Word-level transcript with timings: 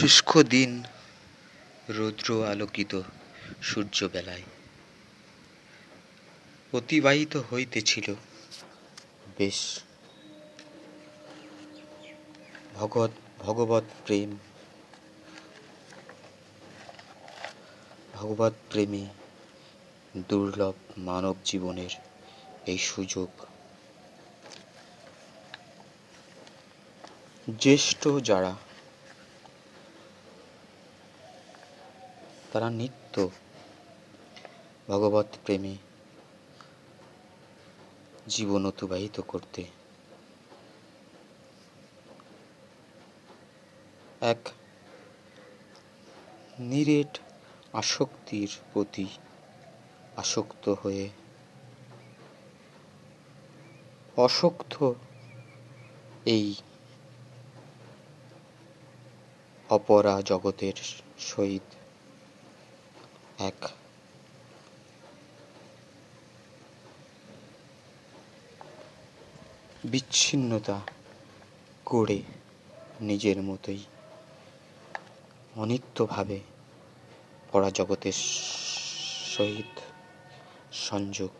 শুষ্ক 0.00 0.42
দিন 0.42 0.82
রৌদ্র 1.88 2.48
আলোকিত 2.48 3.00
সূর্যবেলায়। 3.62 4.42
অতিবাহিত 6.72 7.36
হইতেছিল। 7.36 8.14
বেশ। 9.38 9.80
ভগৎ 12.74 13.10
ভগবত 13.38 13.84
প্রেম। 14.04 14.38
ভগবত 18.14 18.52
প্রেমী, 18.70 19.06
দুর্লভ 20.16 20.74
মানব 20.98 21.36
জীবনের 21.44 21.90
এই 22.66 22.78
সুযোগ। 22.78 23.28
জ্যেষ্ঠ 27.58 28.08
যারা 28.08 28.56
তারা 32.52 32.70
নিত্য 32.70 33.14
ভগবত 34.88 35.28
প্রেমে 35.44 35.74
জীবন 38.28 38.66
অতিবাহিত 38.66 39.20
করতে। 39.28 39.64
এক 44.20 44.42
নিরেট 46.60 47.18
আসক্তির 47.72 48.50
প্রতি 48.72 49.06
আসক্ত 50.16 50.64
হয়ে 50.82 51.08
অশক্ত 54.16 54.92
এই 56.26 56.54
অপরা 59.68 60.22
জগতের 60.22 60.76
সহিত 61.18 61.79
এক। 63.40 63.60
বিচ্ছিন্নতা 69.84 70.80
করে 71.86 72.18
নিজের 73.00 73.42
মতোই 73.42 73.82
অনিত্যভাবে 75.56 76.40
পরাজগতের 77.52 78.16
সহিত 79.36 79.72
সংযোগ 80.72 81.30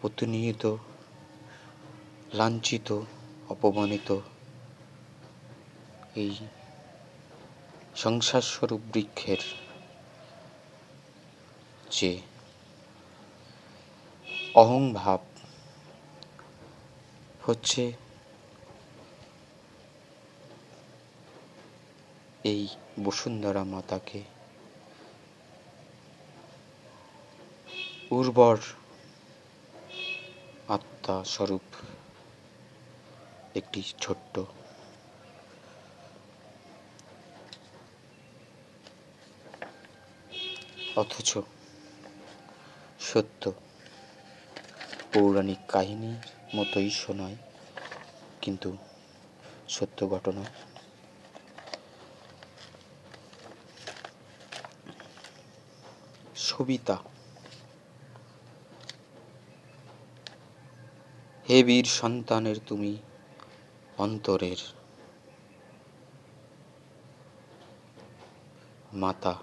প্রতিনিয়ত 0.00 0.64
লাঞ্ছিত, 2.32 2.88
অপমানিত 3.48 4.08
এই 6.14 6.32
সংসার 7.96 8.42
স্বরূপ 8.42 8.80
বৃক্ষের 8.92 9.69
যে 11.90 12.12
অহংভাব 14.54 15.20
হচ্ছে 17.40 17.82
এই 22.44 22.62
বসুন্ধরা 23.04 23.62
মাতাকে 23.64 24.20
উর্বর 28.10 28.58
আত্মা 30.68 31.16
স্বরূপ 31.24 31.66
একটি 33.54 33.80
ছোট্ট 34.00 34.34
অথচ 40.96 41.30
সত্য। 43.12 43.52
পৌরাণিক 45.12 45.58
কাহিনীর 45.68 46.56
মতোই 46.56 46.90
শোনায়, 46.90 47.36
কিন্তু 48.40 48.76
সত্য 49.68 50.08
ঘটনা। 50.08 50.44
সবিতা। 56.36 56.96
হে 61.48 61.64
বীর 61.64 61.84
সন্তানের 61.84 62.56
তুমি 62.66 62.96
অন্তরের 63.98 64.60
মাতা, 68.92 69.34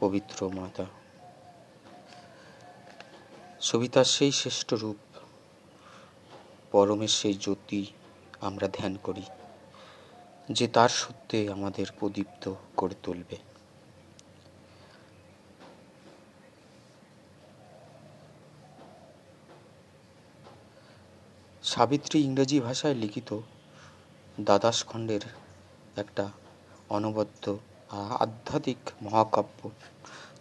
পবিত্র 0.00 0.48
মাতা। 0.48 0.86
সবিতার 3.68 4.08
সেই 4.16 4.32
শ্রেষ্ঠ 4.32 4.68
রূপ, 4.74 5.00
পরমের 6.72 7.12
সেই 7.18 7.34
জ্যোতি 7.34 7.80
আমরা 8.40 8.66
ধ্যান 8.68 8.92
করি, 9.02 9.24
যে 10.50 10.66
তার 10.68 10.90
সত্যে 11.02 11.38
আমাদের 11.52 11.86
প্রদীপ্ত 11.98 12.44
করে 12.76 12.96
তুলবে। 13.02 13.36
সাবিত্রী 21.62 22.18
ইংরেজি 22.20 22.58
ভাষায় 22.60 22.94
লিখিত 22.94 23.30
দ্বাদশ 24.40 24.78
খণ্ডের 24.84 25.24
একটা 25.96 26.24
অনবদ্য 26.90 27.44
আধ্যাত্মিক 28.24 28.80
মহাকাব্য, 29.02 29.60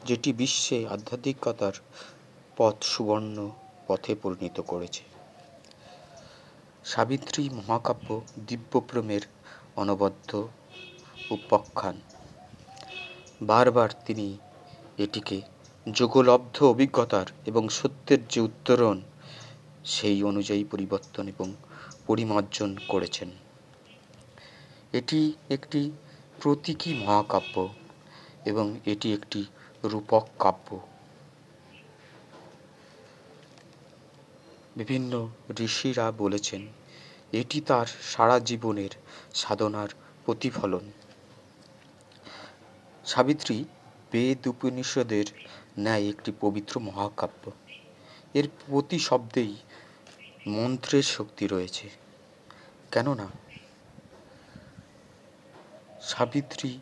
যেটি 0.06 0.30
বিশ্বে 0.34 0.78
আধ্যাত্মিকতার 0.90 1.76
পথ 2.58 2.84
সুবর্ণ 2.84 3.52
পথে 3.88 4.16
পরিণত 4.16 4.62
করেছে। 4.62 5.04
সাবিত্রী 6.86 7.50
মহাকাব্য 7.50 8.22
দিব্যপ্রেমের 8.48 9.22
অনবদ্য 9.76 10.48
উপাখ্যান। 11.30 12.02
বারবার 13.42 13.90
তিনি 14.06 14.38
এটিকে 14.98 15.42
যোগলব্ধ 15.92 16.64
অভিজ্ঞতার 16.64 17.26
এবং 17.46 17.70
সত্যের 17.70 18.28
যে 18.28 18.42
উত্তরণ, 18.42 19.02
সেই 19.86 20.24
অনুযায়ী 20.24 20.64
পরিবর্তন 20.64 21.28
এবং 21.28 21.54
পরিমার্জন 22.08 22.78
করেছেন। 22.88 23.30
এটি 24.94 25.34
একটি 25.50 25.92
প্রতীকী 26.42 26.94
মহাকাব্য 26.94 27.70
এবং 28.46 28.80
এটি 28.86 29.14
একটি 29.14 29.46
রূপক 29.84 30.28
কাব্য। 30.40 30.80
বিভিন্ন 34.78 35.14
ঋষিরা 35.60 36.12
বলেছেন, 36.12 36.62
এটি 37.32 37.62
তার 37.62 37.88
সারা 38.02 38.40
জীবনের 38.40 38.90
সাধনার 39.34 39.88
প্রতিফলন। 40.26 40.86
সাবিত্রী 43.06 43.66
বেদ 44.12 44.48
উপনিষদের 44.48 45.26
ন্যায় 45.80 46.10
একটি 46.10 46.32
পবিত্র 46.42 46.80
মহাকাব্য। 46.80 47.52
এর 48.34 48.48
প্রতি 48.66 49.00
শব্দেই 49.00 49.54
মন্ত্রের 50.48 51.04
শক্তি 51.04 51.48
রয়েছে। 51.48 51.90
কেননা, 52.92 53.28
সাবিত্রী 56.02 56.80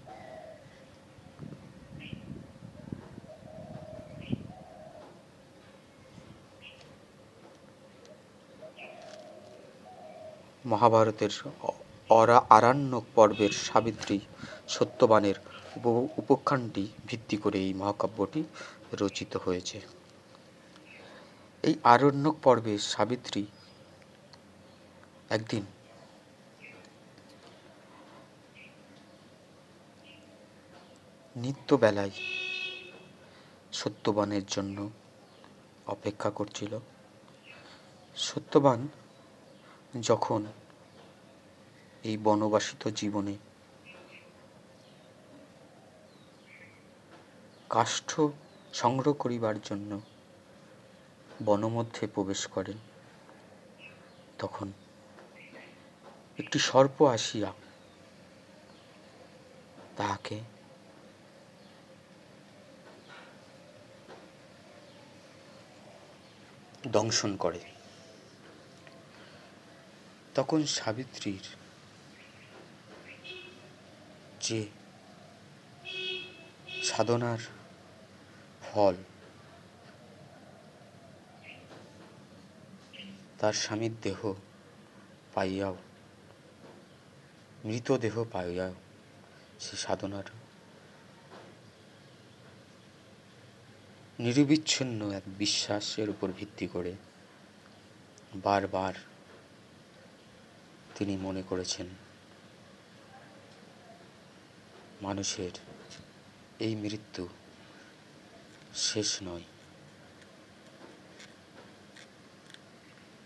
মহাভারতের 10.86 11.34
অরা 12.10 12.38
আরাণ্যক 12.50 13.06
পর্বের 13.16 13.54
সাবিত্রী 13.68 14.18
সত্যবানের 14.68 15.38
উপ 15.78 15.86
উপখ্যানটি 16.18 16.84
ভিত্তি 17.08 17.38
করে 17.38 17.58
এই 17.60 17.74
মহাকাব্যটি 17.74 18.42
রচিত 19.02 19.32
হয়েছে। 19.38 19.78
এই 21.64 21.76
আরণ্যক 21.84 22.36
পর্বে 22.44 22.74
সাবিত্রী 22.94 23.44
একদিন 25.30 25.64
নিত্যবেলায় 31.36 32.16
সত্যবানের 33.74 34.46
জন্য 34.48 34.78
অপেক্ষা 35.88 36.30
করছিল। 36.30 36.74
সত্যবান 38.18 38.80
যখন 40.10 40.42
এই 42.06 42.18
বনবাসিত 42.18 42.88
জীবনে। 42.88 43.38
কাষ্ঠ 47.70 48.22
সংগ্রহ 48.74 49.14
করিবার 49.14 49.56
জন্য 49.62 50.02
বনমধ্যে 51.44 52.08
প্রবেশ 52.08 52.48
করেন। 52.48 52.78
তখন 54.40 54.72
একটি 56.40 56.60
সর্প 56.60 56.98
আসিয়া 57.08 57.54
তাহাকে 59.98 60.40
দংশন 66.88 67.38
করে। 67.38 67.60
তখন 70.36 70.60
সাবিত্রীর 70.66 71.65
যে 74.46 74.60
সাধনার 76.84 77.42
ফল 78.62 78.96
তার 83.40 83.56
স্বামীর 83.56 83.94
দেহ 84.02 84.20
পাইয়াও 85.34 85.76
মৃতদেহ 87.66 88.16
পাইয়াও 88.32 88.74
সে 89.60 89.76
সাধনার 89.76 90.28
নিরবিচ্ছিন্ন 94.20 95.00
এক 95.12 95.26
বিশ্বাসের 95.38 96.08
উপর 96.10 96.28
ভিত্তি 96.32 96.66
করে 96.68 96.94
বারবার 98.44 98.94
তিনি 100.96 101.14
মনে 101.18 101.42
করেছেন 101.44 101.88
মানুষের 105.06 105.52
এই 106.60 106.76
মৃত্যু 106.76 107.28
শেষ 108.76 109.24
নয়। 109.24 109.42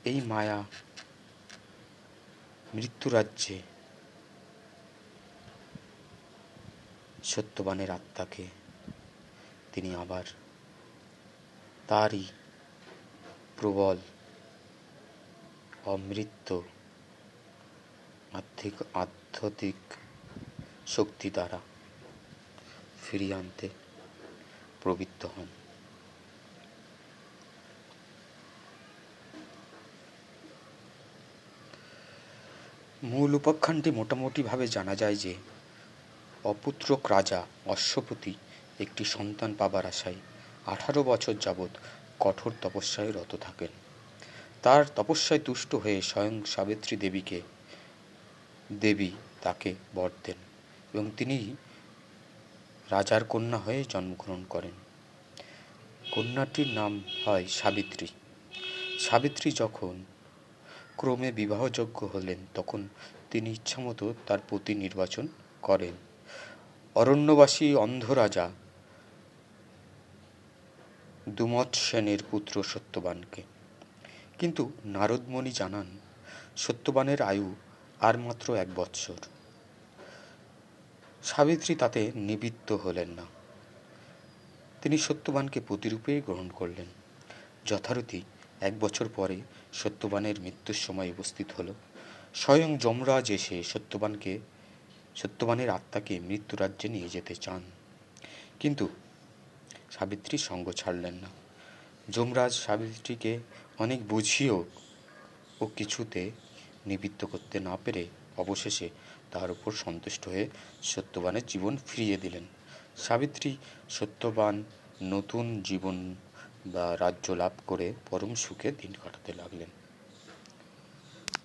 এই 0.06 0.22
মায়া 0.22 0.64
মৃত্যু 2.76 3.10
রাজ্যে 3.10 3.62
সত্যবানের 7.24 7.92
আত্মাকে 7.92 8.48
তিনি 9.74 9.96
আবার 9.96 10.24
তারই 11.88 12.26
প্রবল 13.58 13.98
আর্থিক 18.34 18.74
আধ্যাত্মিক 18.94 19.94
শক্তি 20.88 21.30
দ্বারা 21.30 21.60
ফিরিয়ে 23.12 23.36
আনতে 23.36 23.70
প্রবৃত্ত 24.84 25.26
হন। 25.26 25.48
মূল 33.04 33.36
উপাখ্যানটি 33.36 33.92
মোটামুটিভাবে 33.92 34.68
জানা 34.68 34.96
যায় 34.96 35.16
যে, 35.16 35.34
অপুত্রক 36.44 37.12
রাজা 37.12 37.46
অশ্বপতি 37.66 38.34
একটি 38.80 39.04
সন্তান 39.06 39.54
পাবার 39.54 39.86
আশায় 39.86 40.20
আঠারো 40.66 41.04
বছর 41.04 41.34
যাবৎ 41.42 41.70
কঠোর 42.20 42.52
তপস্যায় 42.62 43.12
রত 43.12 43.32
থাকেন। 43.42 43.72
তার 44.64 44.84
তপস্যায় 44.96 45.40
তুষ্ট 45.40 45.76
হয়ে 45.76 46.02
স্বয়ং 46.02 46.36
সাবিত্রী 46.46 46.98
দেবীকে, 46.98 47.42
দেবী 48.80 49.12
তাকে 49.42 49.70
বর 49.96 50.10
দেন 50.24 50.40
এবং 50.94 51.12
তিনি 51.18 51.38
রাজার 52.92 53.24
কন্যা 53.24 53.58
হয়ে 53.58 53.84
জন্মগ্রহণ 53.90 54.44
করেন। 54.50 54.72
কন্যাটির 56.12 56.68
নাম 56.68 57.04
হয় 57.26 57.48
সাবিত্রী। 57.48 58.08
সাবিত্রী 59.00 59.52
যখন 59.52 60.04
ক্রমে 60.98 61.32
বিবাহযোগ্য 61.32 62.06
হলেন, 62.06 62.38
তখন 62.54 62.88
তিনি 63.32 63.52
ইচ্ছামতো 63.52 64.14
তার 64.28 64.40
পতি 64.50 64.76
নির্বাচন 64.76 65.28
করেন। 65.62 65.94
অরণ্যবাসী 66.96 67.74
অন্ধ 67.74 68.12
রাজা 68.12 68.50
দুমত 71.30 71.76
সেনের 71.76 72.20
পুত্র 72.32 72.64
সত্যবানকে। 72.64 73.44
কিন্তু 74.40 74.72
নারদমণি 74.86 75.52
জানান, 75.52 76.00
সত্যবানের 76.58 77.22
আয়ু 77.22 77.56
আর 78.00 78.18
মাত্র 78.18 78.56
এক 78.56 78.68
বৎসর। 78.76 79.39
সাবিত্রী 81.24 81.76
তাতে 81.76 82.12
নিবৃত্ত 82.16 82.72
হলেন 82.72 83.10
না। 83.10 83.26
তিনি 84.82 84.98
সত্যবানকে 84.98 85.60
প্রতিরূপে 85.60 86.22
গ্রহণ 86.26 86.50
করলেন। 86.50 86.86
যথারীতি 87.66 88.22
এক 88.62 88.80
বছর 88.80 89.10
পরে 89.16 89.42
সত্যবানের 89.74 90.40
মৃত্যুর 90.40 90.76
সময় 90.76 91.10
উপস্থিত 91.10 91.48
হল। 91.60 91.74
স্বয়ং 92.36 92.78
যমরাজ 92.78 93.32
এসে 93.32 93.64
সত্যবানকে, 93.64 94.40
সত্যবানের 95.16 95.70
আত্মাকে 95.70 96.20
মৃত্যুরাজ্যে 96.20 96.90
নিয়ে 96.90 97.10
যেতে 97.10 97.36
চান। 97.36 97.64
কিন্তু 98.60 98.90
সাবিত্রী 99.92 100.38
সঙ্গ 100.38 100.72
ছাড়লেন 100.72 101.14
না। 101.14 101.28
যমরাজ 102.10 102.54
সাবিত্রীকে 102.54 103.40
অনেক 103.78 104.08
বুঝিয়েও 104.08 104.66
ও 105.62 105.66
কিছুতে 105.66 106.32
নিবৃত্ত 106.86 107.26
করতে 107.26 107.60
না 107.60 107.78
পেরে 107.86 108.08
অবশেষে 108.44 108.88
তার 109.32 109.50
উপর 109.52 109.72
সন্তুষ্ট 109.86 110.24
হয়ে 110.28 110.46
সত্যবানের 110.84 111.46
জীবন 111.48 111.74
ফিরিয়ে 111.88 112.18
দিলেন। 112.18 112.46
সাবিত্রী 112.98 113.52
সত্যবান 113.90 114.56
নতুন 115.14 115.46
জীবন 115.64 115.98
বা 116.66 116.86
রাজ্য 117.00 117.28
লাভ 117.42 117.54
করে 117.68 117.88
পরম 118.10 118.32
সুখে 118.36 118.70
দিন 118.72 118.92
কাটাতে 119.04 119.32
লাগলেন। 119.34 119.70